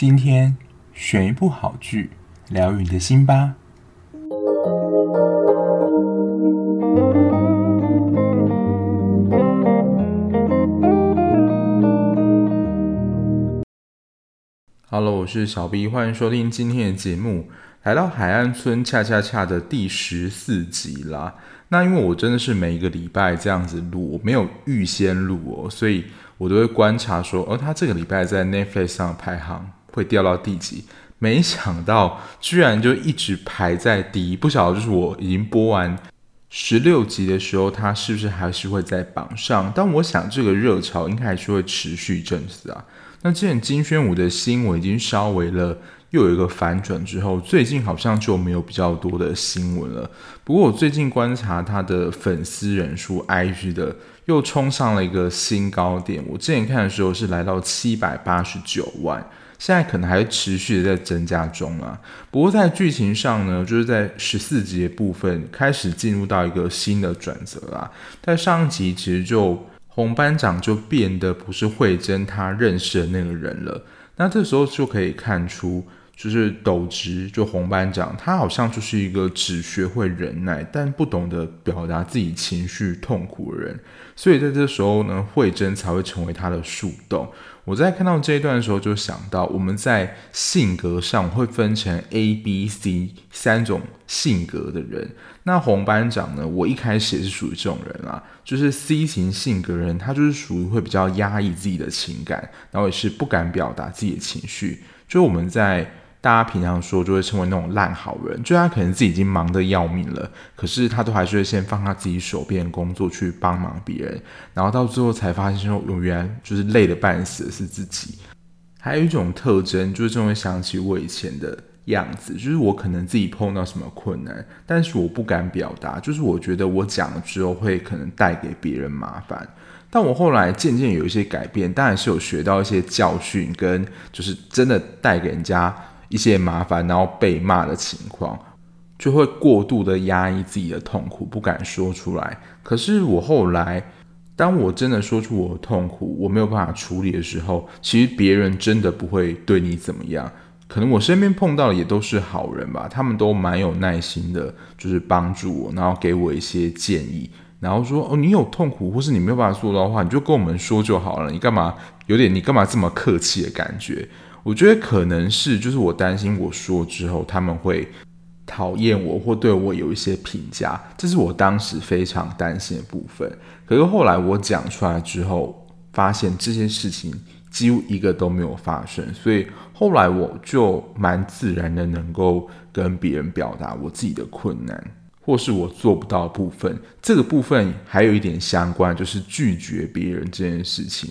[0.00, 0.56] 今天
[0.94, 2.08] 选一部好剧，
[2.48, 3.54] 疗愈你的心吧。
[14.88, 17.50] Hello，我是小 B，欢迎收听今天的节目。
[17.82, 21.34] 来到海岸村恰恰恰的第十四集啦。
[21.68, 26.06] 那因为我真的是每一个礼拜这样子录，我没有预先录哦，所以
[26.38, 30.84] 我都会观察说，哦，他这个礼拜在 Netflix 上排行会掉到第几？
[31.18, 34.36] 没想到居然就一直排在第一。
[34.36, 35.98] 不晓得就是我已经播完
[36.48, 39.72] 十六集的时候，它是不是还是会在榜上？
[39.74, 42.84] 但我想这个热潮应该还是会持续一阵子啊。
[43.22, 45.78] 那之前金宣武的新闻已经稍微了。
[46.10, 50.10] 又有一个反转之后，最近好像就没有比较多的新闻了。
[50.42, 53.94] 不过我最近观察他的粉丝人数，IG 的
[54.24, 56.20] 又冲上了一个新高点。
[56.26, 59.24] 我之前看的时候是来到七百八十九万，
[59.60, 62.00] 现在可能还持续的在增加中啊。
[62.32, 67.88] 不过在剧情上呢，就是在十四集的部分开始进入到一个新的转折啦。
[68.22, 73.84] 在上集其实就红班长就变得不是慧珍他认识的那个人了。
[74.16, 75.86] 那这时候就可以看出。
[76.22, 83.80] 就是斗直，就红班长，他好像就是一个只学会忍耐，但不懂得表达自己情绪痛苦的人。
[84.14, 87.26] 所以在这时候呢，慧珍才会成为他的树洞。
[87.64, 95.10] 我在看到这一段的时候，就想到我们在性格上会分成 A、B、C 三种性格的人。
[95.44, 104.82] 那红班长呢，我一开始也是属于这种人啦，就是 C 型性格人，他就是属于会比较压抑自己的情感，然后也是不敢表达自己的情绪。
[105.08, 105.90] 就我们在。
[106.22, 118.18] 大家平常说就会称为那种烂好人，就他可能自己已经忙得要命了，可是他都还是会先放下自己手边工作去帮忙别人，然后到最后才发现说，原来就是累得半死的是自己。
[118.78, 129.48] 还有一种特征就是，这种会想起我以前的样子，就是我可能自己碰到什么困难，但是我不敢表达，就是我觉得我讲了之后会可能带给别人麻烦。
[129.90, 135.74] 但我后来渐渐有一些改变，当然是有学到一些教训，跟就是真的带给人家。
[136.10, 138.38] 一些麻烦，然后被骂的情况，
[138.98, 142.38] 就会过度的压抑自己的痛苦，不敢说出来。
[142.62, 143.82] 可是我后来，
[144.36, 150.30] 当我真的说出我的痛苦，我没有办法处理的时候，其实别人真的不会对你怎么样。
[150.66, 157.28] 可能我身边碰到的也都是好人吧，他们都蛮有耐心的，就是帮助我，然后给我一些建议，
[157.58, 161.30] 然后说：“哦，你有痛苦，或是你没有办法做到的话，你就跟我们说就好了。
[161.32, 161.74] 你干嘛
[162.06, 164.08] 有点你干嘛这么客气的感觉？”
[164.42, 167.86] 我觉得可能是，就是我担心我说之后他们会
[168.46, 173.30] 讨厌我，或对我有一些评价，这是我当时非常担心的部分。
[173.66, 177.12] 可是后来我讲出来之后，发现这些事情
[177.50, 184.82] 几乎一个都没有发生，所以后来我就蛮自然的能够跟别人表达我自己的困难，
[185.20, 186.76] 或是我做不到的部分。
[187.00, 191.10] 这个部分还有一点相关，就是拒绝别人这件事情。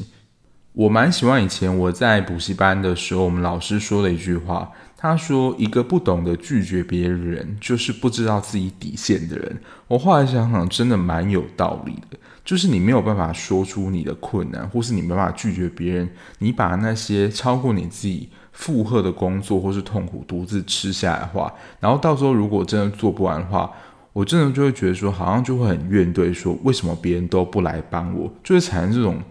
[0.80, 4.72] 我蛮喜欢以前我在补习班的时候，我们老师说的一句话。
[4.96, 9.58] 他说：“一个不懂得拒绝别人，就是不知道自己底线的人。”
[9.90, 12.18] 我后来想想，真的蛮有道理的。
[12.46, 23.70] 就是你没有办法说出你的困难，或是你没办法拒绝别人，你把那些超过你自己负荷的工作或是痛苦独自吃下来的话，然后到时候如果真的做不完的话，
[24.14, 29.22] 我真的就会觉得说，好像就会很怨怼，说为什么别人都不来帮我，就会产生这种。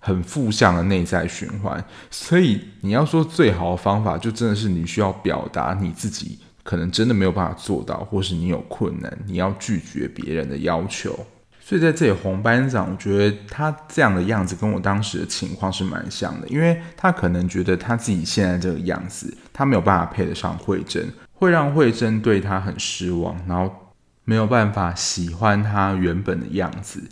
[0.00, 11.18] 很负向的内在循环，所以你要说最好的方法，就真的是你需要表达你自己可能真的没有办法做到，或是你有困难，你要拒绝别人的要求。
[11.60, 23.74] 所以在这里，红班长，我觉得他这样的样子跟我当时的情况是蛮像的，因为他可能觉得他自己现在这个样子，他没有办法配得上慧珍，会让慧珍对他很失望，然后
[24.22, 27.02] 没有办法喜欢他原本的样子。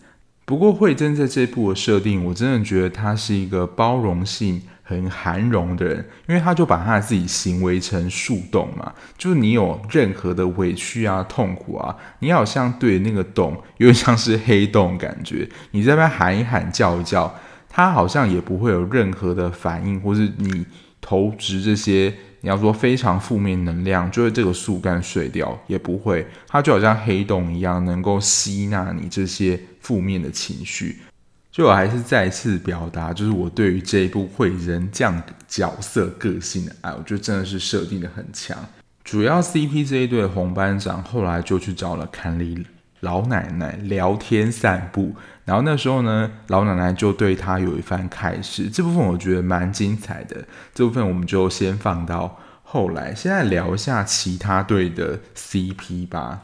[0.45, 17.35] 不过慧珍在这部的设定，我真的觉得她是一个包容性很含容的人，因为她就把她自己行为成树洞嘛，就是你有任何的委屈啊、痛苦啊，你好像对那个洞有点像是黑洞感觉，你在那边喊一喊、叫一叫，
[17.69, 20.67] 他好像也不会有任何的反应，或是你
[21.01, 22.13] 投掷这些。
[22.45, 30.99] 你要说非常负面能量，就是这个树干碎掉也不会，它就好像黑洞一样，能够吸纳你这些负面的情绪。
[31.51, 38.55] 就我还是再次表达，就是我对于这一部慧珍这样角色个性的爱，我觉得真的是设定的很强。
[39.03, 42.67] 主要 CP 这一对红班长后来就去找了坎里
[43.01, 45.15] 老奶奶聊天散步，
[45.45, 50.45] 然后那时候呢，老奶奶就对他有一番开示，这部分我觉得蛮精彩的，
[50.75, 56.41] 这部分我们就先放到后来，现在聊一下其他队的 CP 吧。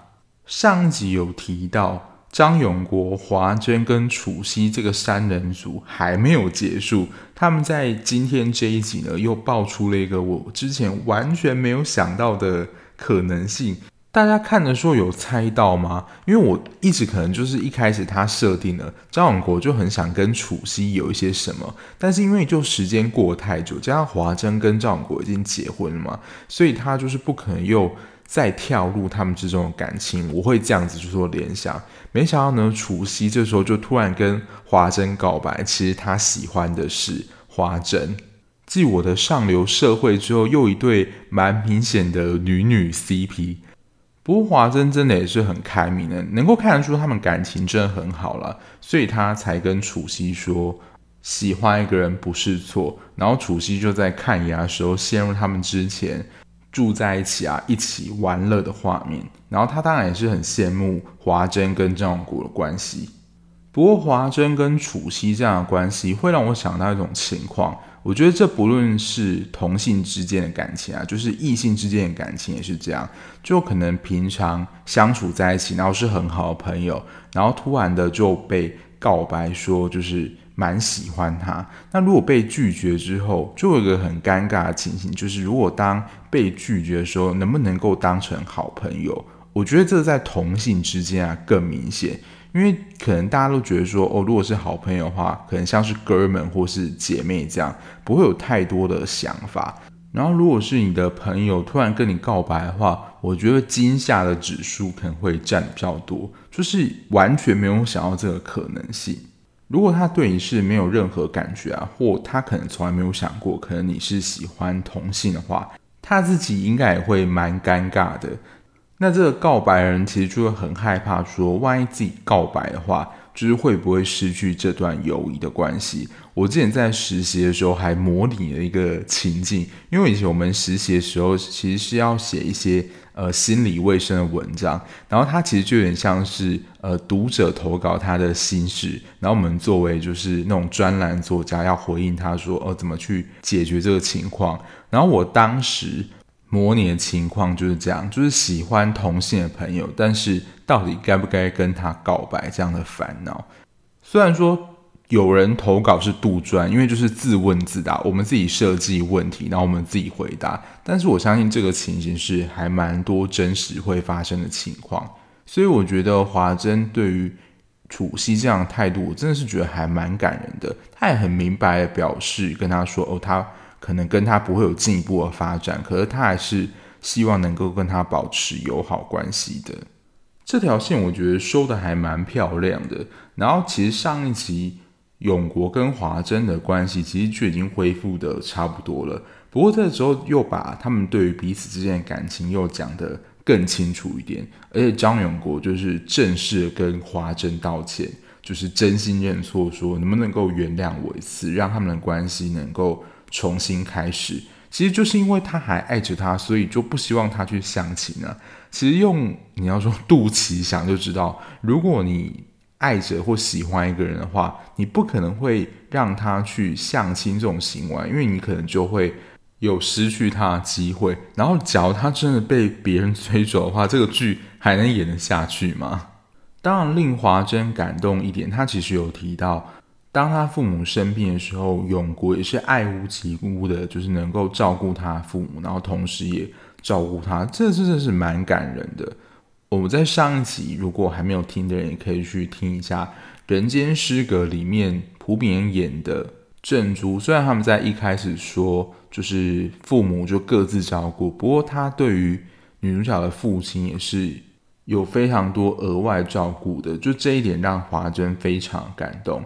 [0.46, 2.06] 上集有提到。
[2.32, 13.78] 张永国、华真跟楚曦这个三人组还没有结束，他们在今天这一集呢，又爆出了一个我之前完全没有想到的可能性。
[14.12, 16.06] 大家看的时候有猜到吗？
[16.26, 26.18] 因为我一直可能就是一开始他设定了张永国就很想跟楚曦有一些什么，但是因为就时间过太久，加上华真跟张永国已经结婚了嘛，
[26.48, 27.90] 所以他就是不可能又。
[28.32, 31.82] 再跳入他们之中的感情，我会这样子去做联想。
[32.12, 38.16] 没想到呢，楚曦这时候就突然跟华真告白，其实他喜欢的是华真。
[38.64, 43.56] 继我的上流社会之后，又一对蛮明显的女女 CP。
[44.30, 50.72] 不过华真真的也是很开明的，能够看得出他们感情真的很好了，所以他才跟楚曦说，
[51.20, 52.96] 喜欢一个人不是错。
[53.16, 56.24] 然后楚曦就在看牙的时候陷入他们之前。
[56.70, 63.10] 住在一起啊，一起玩乐的画面，然后他当然也是很羡慕华真跟张永国的关系。
[63.72, 73.08] 不过华真跟楚曦这样的关系，会让我想到一种情况，我觉得这不论是同性之间的感情啊，就是异性之间的感情也是这样，
[73.42, 77.02] 就可能平常相处在一起，然后是很好的朋友，
[77.32, 80.30] 然后突然的就被告白说就是。
[80.56, 89.24] 蛮喜欢他，那如果被拒绝之后，就有一个很尴尬的情形，就是如果当被拒绝的时候，能不能够当成好朋友？
[89.54, 92.20] 我觉得这在同性之间啊更明显，
[92.52, 97.74] 因为可能大家都觉得说，哦，如果是好朋友的话，可能像是哥们或是姐妹这样，
[98.04, 99.78] 不会有太多的想法。
[100.12, 109.16] 然后如果是你的朋友突然跟你告白的话，我觉得惊吓的指数可能会占比较多，就是完全没有想到这个可能性。
[109.68, 115.70] 如果他对你是没有任何感觉啊，或他可能从来没有想过，可能你是喜欢同性的话，
[116.02, 118.30] 他自己应该也会蛮尴尬的。
[119.02, 126.06] 那这个告白人其实就会很害怕，说万一自己告白的话，就是会不会失去这段友谊的关系。
[126.34, 132.84] 我之前在实习的时候还模拟了一个情境，因为以前我们实习的时候其实是要写一些。
[133.12, 144.58] 呃，心理卫生的文章，然后它其实就有点像是呃读者投稿他的心事，然后我们作为就是那种专栏作家要回应他说，哦，怎么去解决这个情况？
[144.88, 146.02] 然后我当时
[146.50, 153.46] 模拟的情况就是这样，就是喜欢同性的朋友，但是到底该不该跟他告白这样的烦恼，
[154.02, 154.66] 虽然说。
[155.10, 160.62] 有人投稿是杜撰，因为就是自问自答，我们自己设计问题，然后我们自己回答。
[160.84, 165.10] 但是我相信这个情形是还蛮多真实会发生的情况，
[165.44, 167.34] 所以我觉得华真对于
[167.88, 170.72] 楚曦这样的态度，我真的是觉得还蛮感人的。
[170.92, 173.44] 他也很明白的表示跟他说，哦，他
[173.80, 176.68] 可能跟他不会有进一步的发展，可是他还是
[177.00, 179.74] 希望能够跟他保持友好关系的。
[180.44, 183.04] 这条线我觉得收的还蛮漂亮的。
[183.34, 184.78] 然后其实上一集。
[185.20, 198.10] 永国跟华真的关系其实就已经恢复的差不多了，不过这时候又把他们对于彼此之间的感情又讲得更清楚一点，而且张永国就是正式跟华真道歉，
[198.40, 204.42] 就是真心认错，说能不能够原谅我一次，让他们的关系能够重新开始。
[204.70, 208.36] 其实就是因为他还爱着他，所以就不希望他去相亲啊。
[208.70, 212.44] 其实用你要说肚脐想就知道，如果你。
[212.80, 219.14] 爱着或喜欢一个人的话，你不可能会让他去相亲这种行为，因为你可能就会
[219.58, 221.14] 有失去他的机会。
[221.34, 226.06] 然后，假如他真的被别人追走的话，这个剧还能演得下去吗？
[226.62, 229.70] 当然，令华珍感动一点，他其实有提到，
[230.12, 236.48] 当他父母生病的时候，永国也是爱屋及乌的，就是能够照顾他父母，然后同时也
[236.82, 239.12] 照顾他，这真的是蛮感人的。
[239.68, 243.04] 我们在上一集，如果还没有听的人，也可以去听一下
[243.46, 246.26] 《人间失格》里面朴炳演的
[246.60, 247.20] 正珠。
[247.20, 252.36] 虽然他们在一开始说就是父母就各自照顾，不过他对于
[252.80, 254.32] 女主角的父亲也是
[254.86, 256.98] 有非常多额外照顾的。
[256.98, 259.40] 就这一点让华真非常感动。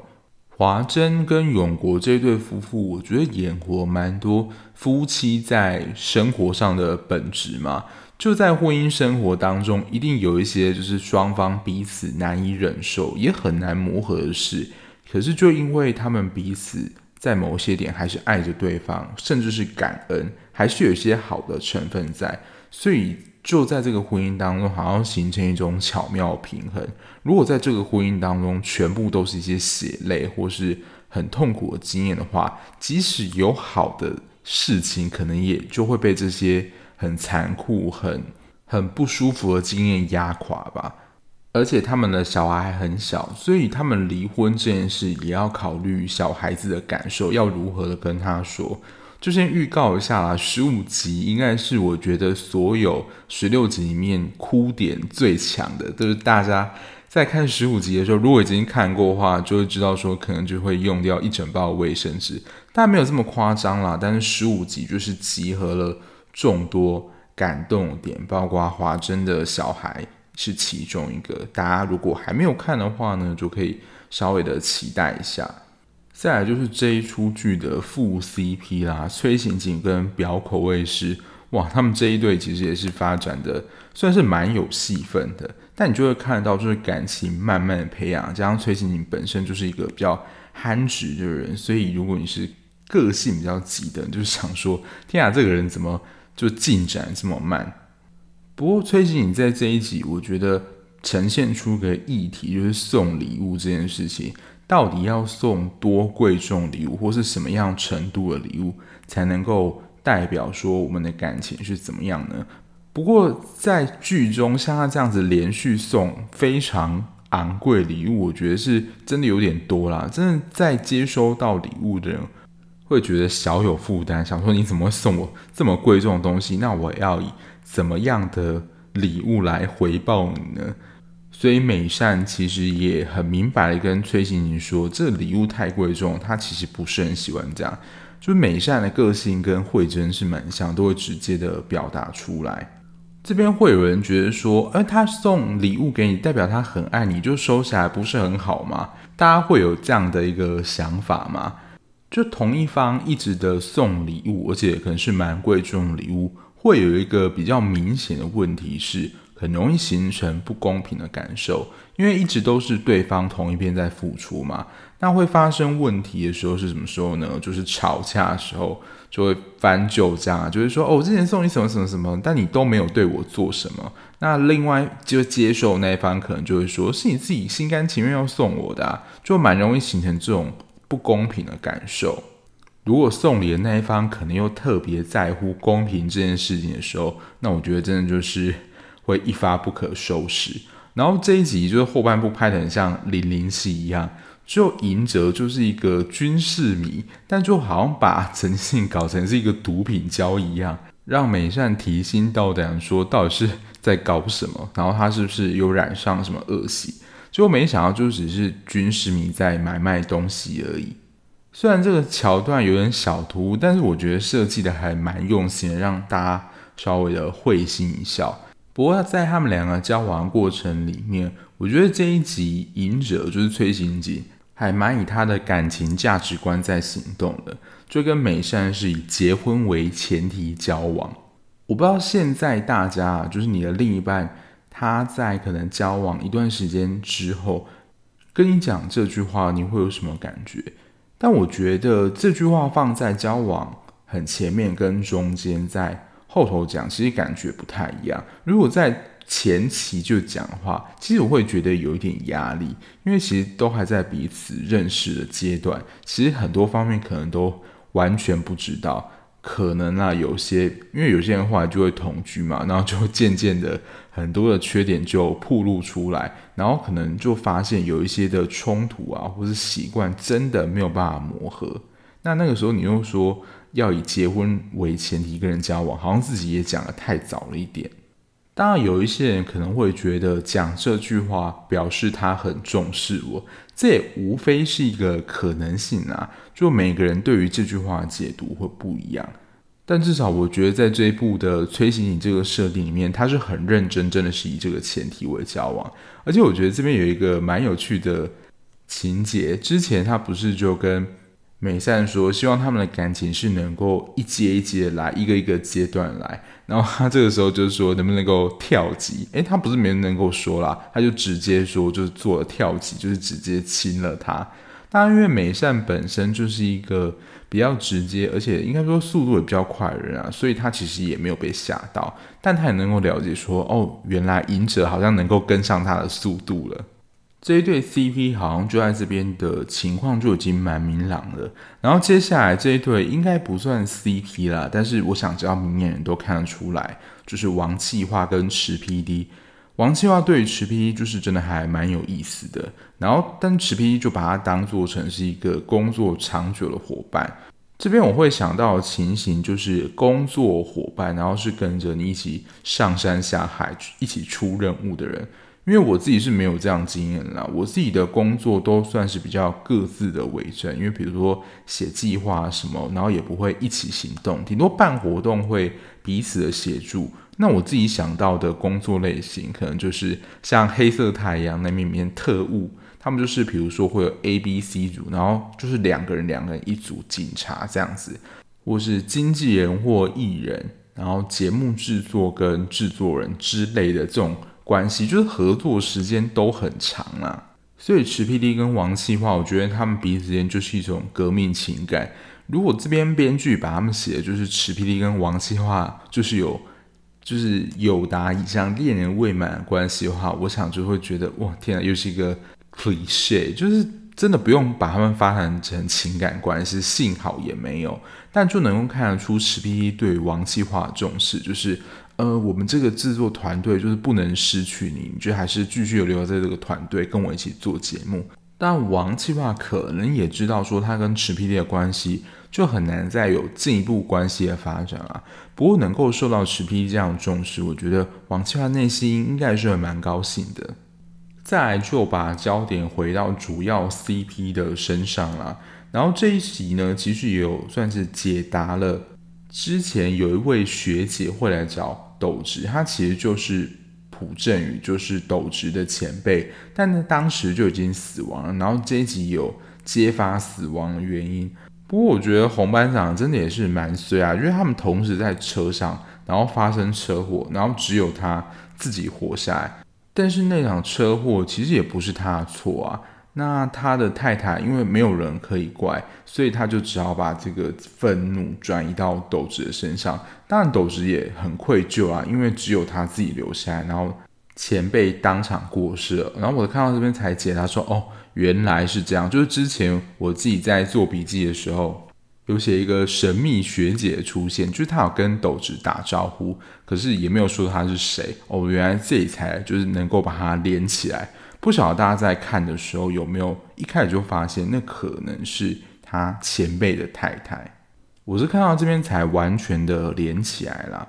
[0.57, 7.85] 华珍跟永国这对夫妇，我觉得演活蛮多夫妻在生活上的本质嘛。
[8.17, 14.71] 就在婚姻生活当中，一定有一些就是双方彼此难以忍受，也很难磨合的事。
[15.11, 22.39] 可是就因为他们彼此在某些点还是爱着对方，甚至是感恩，还是有一些好的成分在，
[22.71, 26.83] 所以就在这个婚姻当中，好像形成一种巧妙平衡。
[27.23, 30.77] 如果在这个婚姻当中，全部都是一些血泪或是
[31.11, 38.25] 很痛苦的经验的话，即使有好的事情，可能也就会被这些很残酷、很
[38.65, 40.95] 很不舒服的经验压垮吧。
[41.53, 48.81] 而且他们的小孩还很小，所以他们离婚这件事也要考虑小孩子的感受，要如何的跟他说。
[49.25, 56.71] 就先预告一下啦，十五集应该是我觉得所有十六集里面哭点最强的，就是大家
[57.09, 62.39] 在看十五集的时候，如果已经看过的话，就会知道说可能就会用掉一整包卫生纸，
[62.71, 63.99] 但没有这么夸张啦。
[63.99, 65.97] 但是十五集就是集合了
[66.35, 70.07] 众多感动点，包括华珍的小孩。
[70.37, 75.49] 是其中一个，大家如果还没有看的话呢，就可以稍微的期待一下。
[76.15, 81.19] 再来就是这一出剧的副 CP 啦，崔刑警跟表口味师，
[81.51, 85.55] 哇，他们这一对其实也是发展的算是蛮有戏份的。
[85.75, 92.49] 但你就会看得到，就是感情慢慢的培养，加上崔刑警本身就是一个比较憨直的人，所以如果你是
[92.87, 96.01] 个性比较急的，就是想说，天啊，这个人怎么
[96.37, 97.75] 就进展这么慢？
[98.55, 100.63] 不过崔刑警在这一集，我觉得
[101.03, 104.33] 呈现出个议题，就是送礼物这件事情，
[104.67, 108.75] 到底要送多贵重礼物，或是什么样程度的礼物，
[109.07, 112.47] 才能够代表说我们的感情是怎么样呢？
[112.93, 120.09] 不过在剧中，像他这样子连续送非常昂贵礼物，我觉得是真的有点多啦。
[120.11, 122.21] 真的在接收到礼物的人，
[122.85, 126.57] 会觉得小有负担，想说你怎么会送我这么贵重的东西？
[126.59, 127.27] 那我要以
[127.65, 130.75] 怎么样的礼物来回报你呢？
[131.37, 137.79] 所以美善其实也很明白的跟崔形景说，这礼物太贵重，他其实不是很喜欢这样。
[138.21, 142.81] 就美善的个性跟慧珍是蛮像，都会直接的表达出来。
[143.23, 148.91] 这边会有人觉得说，哎，他送礼物给你，代表他很爱你，就收起来不是很好吗？
[149.17, 151.57] 大家会有这样的一个想法吗？
[152.11, 156.35] 就同一方一直的送礼物，而且可能是蛮贵重的礼物。
[156.55, 164.67] 会有一个比较明显的问题是，很容易形成不公平的感受，因为一直都是对方同一边在付出嘛。
[165.01, 167.39] 那会发生问题的时候是什么时候呢？
[167.43, 173.93] 就是吵架的时候就会翻旧账，就是说哦，我之前送你什么什么什么，但你都没有对我做什么。
[174.21, 180.51] 那另外就接受那一方可能就会说，是你自己心甘情愿要送我的啊，就蛮容易形成这种
[180.89, 182.23] 不公平的感受。
[182.85, 188.55] 如果送礼的那一方可能又特别在乎公平这件事情的时候，那我觉得真的就是
[189.05, 190.61] 会一发不可收拾。
[190.95, 194.09] 然后这一集就是后半部拍得很像零零七一样，
[194.47, 206.95] 就银泽就是一个军事迷，但就好像把陈信搞成是一个毒品交易一样，让美善提心吊胆说到底是在搞什么，然后他是不是有染上什么恶习？
[207.33, 210.95] 结果没想到就只是军事迷在买卖东西而已。
[211.53, 218.41] 虽然这个桥段有点小突兀，但是我觉得设计的还蛮用心的，让大家稍微的会心一笑。
[218.75, 227.57] 不过在他们两个交往过程里面，我觉得这一集隐者就是崔形景，还蛮以他的感情价值观在行动的，
[227.89, 231.15] 就跟美善是以结婚为前提交往。
[231.67, 234.37] 我不知道现在大家就是你的另一半，
[234.69, 237.69] 他在可能交往一段时间之后，
[238.33, 240.61] 跟你讲这句话，你会有什么感觉？
[241.17, 243.73] 但我觉得这句话放在交往
[244.05, 248.21] 很前面跟中间，在后头讲，其实感觉不太一样。
[248.43, 252.75] 如果在前期就讲的话，其实我会觉得有一点压力，
[253.05, 257.63] 因为其实都还在彼此认识的阶段，其实很多方面可能都
[257.93, 259.13] 完全不知道。
[259.41, 271.81] 可能啊，有些因为有些人后来就会同居嘛，然后就渐渐的很多的缺点就暴露出来，然后可能就发现有一些的冲突啊，或是习惯真的没有办法磨合。
[272.23, 273.39] 那那个时候你又说
[273.75, 277.89] 要以结婚为前提跟人交往，好像自己也讲得太早了一点。
[278.55, 286.31] 当然，有一些人可能会觉得讲这句话表示他很重视我，这也无非是一个可能性啊。
[286.55, 289.29] 就每个人对于这句话的解读会不一样，
[289.85, 295.93] 但至少我觉得在这一部的崔形景这个设定里面，他是很认真，真的是以这个前提为交往。
[296.23, 298.31] 而且我觉得这边有一个蛮有趣的
[298.87, 301.05] 情节，之前他不是就跟
[301.65, 306.43] 美善说，希望他们的感情是能够一阶一阶来，一个一个阶段来。
[306.67, 309.27] 然后他这个时候就是说，能不能够跳级？
[309.33, 314.47] 诶，他不是没人能够说啦，他就直接说，就是做了跳级，就是直接亲了他。
[314.91, 317.17] 当然因为美善本身就是一个
[317.49, 326.85] 比较直接，而且应该说速度也比较快的人啊，所以他其实也没有被吓到，但他也能够了解说，哦，原来隐者好像能够跟上他的速度了。
[327.45, 339.27] 这一对 CP 好像就在这边的情况就已经蛮明朗了，然后接下来这一对应该不算 CP 啦，但是我想只要明眼人都看得出来，就是王企划跟池 PD。
[339.77, 347.31] 王企划对于池 PD 就是真的还蛮有意思的，然后但池 PD 就把它当做成是一个工作长久的伙伴。
[347.77, 355.29] 这边我会想到的情形就是工作伙伴，然后是跟着你一起上山下海，一起出任务的人。
[355.67, 360.77] 因为我自己是没有这样经验啦，我自己的工作都算是比较各自的为政。
[360.77, 367.11] 因为比如说写计划什么，然后也不会一起行动，顶多办活动会彼此的协助。
[367.39, 378.21] 那我自己想到的工作类型，可能就是像黑色太阳那边面特务，他们就是比如说会有 A、B、C 组，然后就是两个人两个人一组，警察这样子，
[378.67, 384.37] 或是经纪人或艺人，然后节目制作跟制作人之类的这种。
[384.65, 392.11] 关系就是合作时间都很长啊，所以池 PD 跟王气化，我觉得他们彼此之间就是一种革命情感。
[392.47, 396.59] 如果这边编剧把他们写的就是池 PD 跟王气化就是有
[397.23, 402.35] 就是友达以上恋人未满的关系的话，我想就会觉得哇天啊，又是一个
[402.75, 408.01] cliche，就是真的不用把他们发展成情感关系，幸好也没有，
[408.33, 411.79] 但就能够看得出池 PD 对王气化的重视，就是。
[412.17, 418.25] 呃，我们这个制作团队就是不能失去你，你就还是继续留在这个团队跟我一起做节目。
[418.57, 425.23] 但王企划可能也知道说他跟池 PD 的关系就很难再有进一步关系的发展啊。
[425.57, 430.75] 不过能够受到池 PD 这样重视，我觉得王企划内心应该是会蛮高兴的。
[431.43, 435.59] 再来就把焦点回到主要 CP 的身上啦。
[435.91, 439.01] 然后这一集呢，其实也有算是解答了。
[439.51, 443.69] 之前有一位学姐会来找斗直，他其实就是
[444.09, 448.53] 朴正宇，就是斗直的前辈，但呢当时就已经死亡了。
[448.55, 449.55] 然后这一集有
[449.85, 451.51] 揭发死亡的原因。
[451.87, 458.43] 不过我觉得红班长真的也是蛮衰啊，因为他们同时在车上，然后发生车祸，然后只有他
[458.75, 459.71] 自己活下来。
[460.15, 463.01] 但是那场车祸其实也不是他的错啊。
[463.37, 470.19] 那他的太太因为没有人可以怪，所以他就只好把这个愤怒转移到斗直的身上。
[470.47, 474.17] 当然，斗直也很愧疚啊，因为只有他自己留下来，然后
[474.55, 476.33] 前辈当场过世了。
[476.39, 479.29] 然后我看到这边才解答说，哦，原来是这样。
[479.29, 482.07] 就是之前我自己在做笔记的时候，
[482.47, 488.37] 有写一个神秘学姐出现，就是他有跟斗直打招呼，可是也没有说他是谁。
[488.47, 491.29] 哦，原来这里才就是能够把它连起来。
[491.65, 497.79] 不晓得大家在看的时候有没有一开始就发现，那可能是他前辈的太太。
[498.27, 501.09] 我是看到这边才完全的连起来了。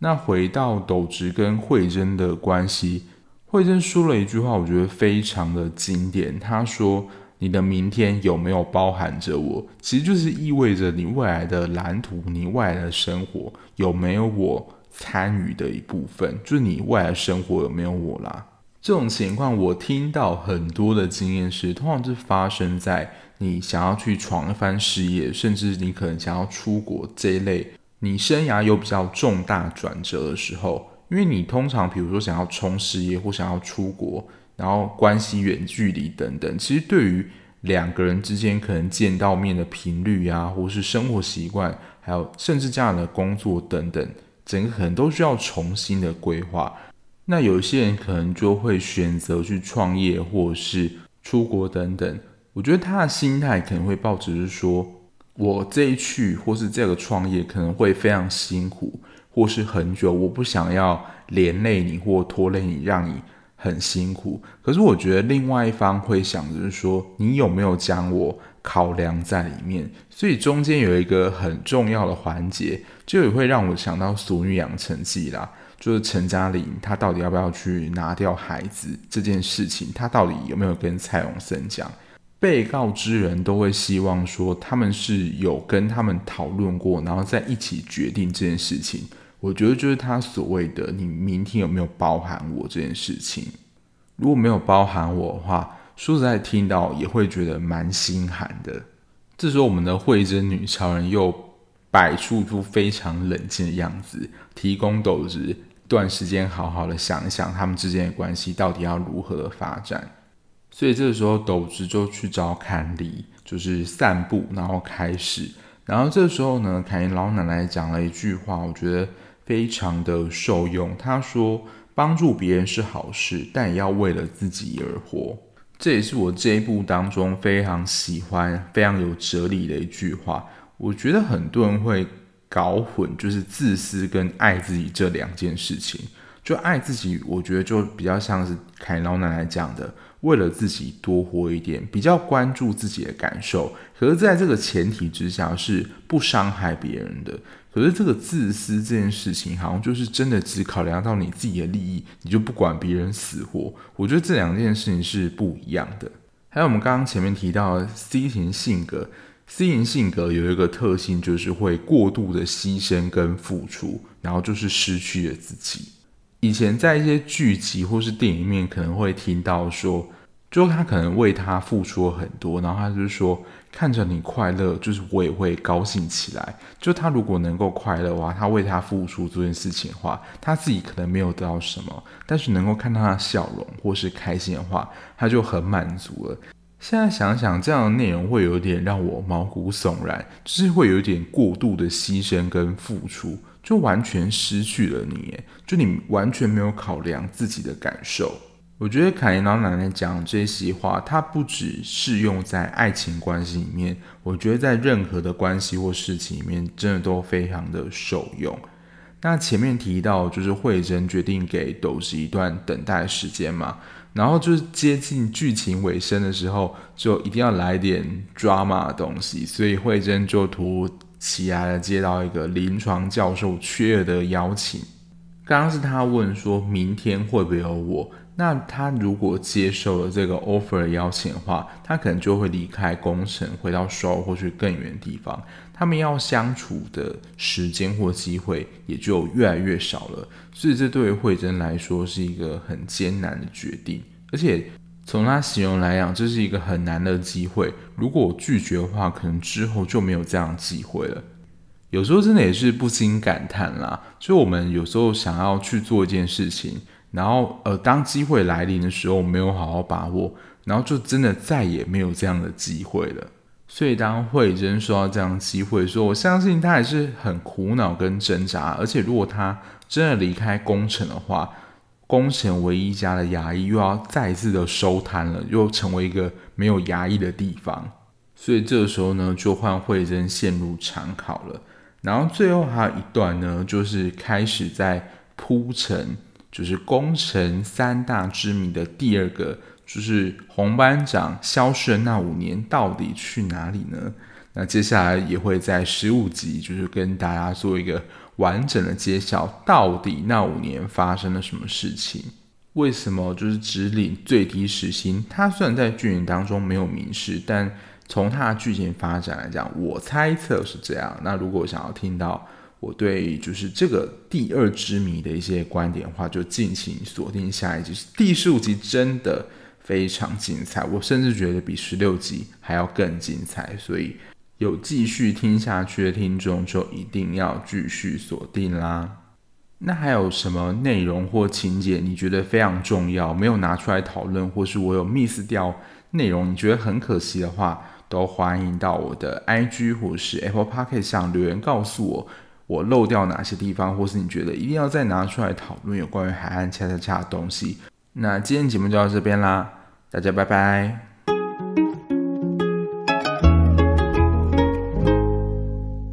[0.00, 3.06] 那回到斗直跟慧珍的关系，
[3.46, 6.38] 慧珍说了一句话，我觉得非常的经典。
[6.38, 7.08] 他说
[7.40, 16.38] ：“你的明天有没有包含着我？”其实就是意味着你未来的蓝图，你未来的生活有没有我参与的一部分？
[16.44, 18.44] 就是你未来的生活有没有我啦？
[18.80, 30.90] 这种情况，我听到很多的经验是，通常是发生在你想要去闯一番事业，甚至你可能想要出国这一类，你生涯有比较重大转折的时候。
[31.10, 34.22] 因为你通常，比如说想要冲事业或想要出国，
[34.56, 37.26] 然后关系远距离等等，其实对于
[37.62, 44.06] 两个人之间可能见到面的频率啊，或是生活习惯，还有甚至这样的工作等等，
[44.44, 46.76] 整个可能都需要重新的规划。
[47.30, 50.90] 那有些人可能就会选择去创业，或是
[51.22, 52.18] 出国等等。
[52.54, 54.86] 我觉得他的心态可能会抱着是说，
[55.34, 58.98] 我这一去或是这个创业可能会非常辛苦，
[59.30, 63.20] 或是很久，我不想要连累你或拖累你，让你
[63.56, 64.42] 很辛苦。
[64.62, 69.86] 可是我觉得另外一方会想着是说，你有没有将我考量在里面？
[70.08, 75.52] 所以中间有一个很重要的环节，就也会让我想到《俗女养成记》啦。
[75.78, 79.88] 就是陈嘉玲，她到底要不要去拿掉孩子这件事情？
[79.94, 81.90] 她到底有没有跟蔡永森讲？
[82.40, 89.08] 被告之人都会希望说，他们是有跟他们讨论过，然后再一起决定这件事情。
[89.40, 93.44] 我觉得就是他所谓的“你明天有没有包含我”这件事情。
[94.16, 98.80] 如果没有包含我的话，说实在听到也会觉得蛮心寒的。
[99.36, 101.32] 这时候，我们的慧珍女超人又
[101.90, 105.56] 摆出出非常冷静的样子，提供斗直。
[105.88, 110.10] 段时间好好的想一想，他们之间的关系到底要如何的发展。
[110.70, 115.50] 所以这个时候斗直就去找坎里，就是散步，然后开始。
[115.86, 119.08] 然后这时候呢，坎里老奶奶讲了一句话，我觉得
[119.46, 120.94] 非常的受用。
[120.98, 121.62] 她说
[121.96, 125.36] ：“帮助别人是好事，但也要为了自己而活。”
[125.78, 130.44] 这也是我这一部当中非常喜欢、非常有哲理的一句话。
[130.76, 132.06] 我觉得很多人会
[132.48, 136.00] 搞混，就是自私跟爱自己这两件事情。
[136.42, 143.76] 就爱自己，我觉得就比较像是凯老奶奶讲的，为了自己多活一点，比较关注自己的感受。
[143.98, 147.38] 可是，在这个前提之下，是不伤害别人的。
[147.70, 153.74] 可是，这个自私这件事情，好像就是真的只考量到你自己的利益，你就不管别人死活。
[153.96, 156.10] 我觉得这两件事情是不一样的。
[156.48, 159.10] 还有我们刚刚前面提到的 C 型性格
[159.48, 165.88] ，C 型性格有一个特性，就是会过度的牺牲跟付出，然后就是失去了自己。
[166.40, 170.08] 以前在一些剧集或是电影里面，可能会听到说，
[170.52, 176.54] 就他可能为他付出了很多，然后他就说，看着你快乐，就是我也会高兴起来。
[176.80, 186.38] 就他如果能够快乐的话，他为他付出这件事情的话，他自己可能没有得到什么，但是能够看到他笑容或是开心的话，他就很满足了。
[186.80, 193.38] 现在想想，这样的内容会有点让我毛骨悚然，就是会有点过度的牺牲跟付出。
[193.60, 198.32] 就完全失去了你，就你完全没有考量自己的感受。
[198.78, 208.58] 我觉得凯琳老奶奶讲这些话，它不只适用在爱情关系里面，我觉得在任何的关系或事情里面，真的都非常的受用。
[209.20, 213.76] 那前面提到，就是慧珍决定给斗直一段等待时间嘛，
[214.18, 218.04] 然后就是接近剧情尾声的时候，就一定要来点
[218.36, 224.80] drama 的东西，所以慧珍就突如其来的，接到一个临床教授缺额的邀请。
[225.48, 228.10] 刚刚是他问说明天会不会有我？
[228.36, 235.42] 那他如果接受了这个 offer 的邀请的话，他可能就会离开工程，回到首尔或去更远的地方。
[235.72, 240.28] 他们要相处的时间或机会也就越来越少了。
[240.52, 244.66] 所以这对于慧珍来说是一个很艰难的决定，而且。
[245.06, 247.72] 从他形容来讲，这是一个很难的机会。
[247.96, 251.24] 如果我拒绝的话，可能之后就没有这样的机会了。
[251.90, 256.80] 有时候真的也是不禁感叹啦，就我们有时候想要去做一件事情，
[257.12, 263.26] 然后呃，当机会来临的时候，没有好好把握，然后就真的再也没有这样的机会了。
[263.66, 271.50] 所以当慧珍说到这样的机会，说我相信他还是很苦恼跟挣扎，而且如果他真的离开工城的话。
[272.10, 277.86] 工城唯一一家的牙医又要再一次的收摊了，又成为一个没有牙医的地方，
[278.34, 281.60] 所以这个时候呢，就换慧珍陷入长考了。
[282.00, 286.16] 然后最后还有一段呢，就是开始在铺陈，
[286.50, 294.12] 就是宫城三大之谜的第二个，就是红班长消失的那五年到底去哪里呢？
[294.54, 298.02] 那接下来也会在十五集，就是跟大家做一个。
[298.38, 302.22] 完整的揭晓到底那五年发生了什么事情？
[302.74, 305.24] 为什么就是只领最低时薪？
[305.28, 307.68] 他虽然在剧情当中没有明示，但
[308.08, 311.16] 从它的剧情发展来讲，我猜测是这样。
[311.22, 312.44] 那如果想要听到
[312.80, 317.92] 我对就是这个第二之谜的一些观点的话，就敬请锁定下一集。
[318.16, 319.46] 第十五集真的
[319.78, 324.16] 非常精彩，我甚至觉得比十六集还要更精彩，所以。
[324.58, 329.08] 有继续听下去的听众，就一定要继续锁定啦。
[329.78, 335.72] 那还有什么内容或情节你觉得非常重要，没有拿出来讨论，或是我有 miss 掉
[336.10, 342.26] 内容，你觉得很可惜的话，都欢迎到我的 IG 或是 Apple Pocket 上留言告诉我，
[342.66, 347.78] 我漏掉哪些地方，或是你觉得一定要再拿出来讨论有关于海岸恰恰恰的东西。
[348.14, 349.70] 那今天节目就到这边啦，
[350.10, 351.07] 大家拜拜。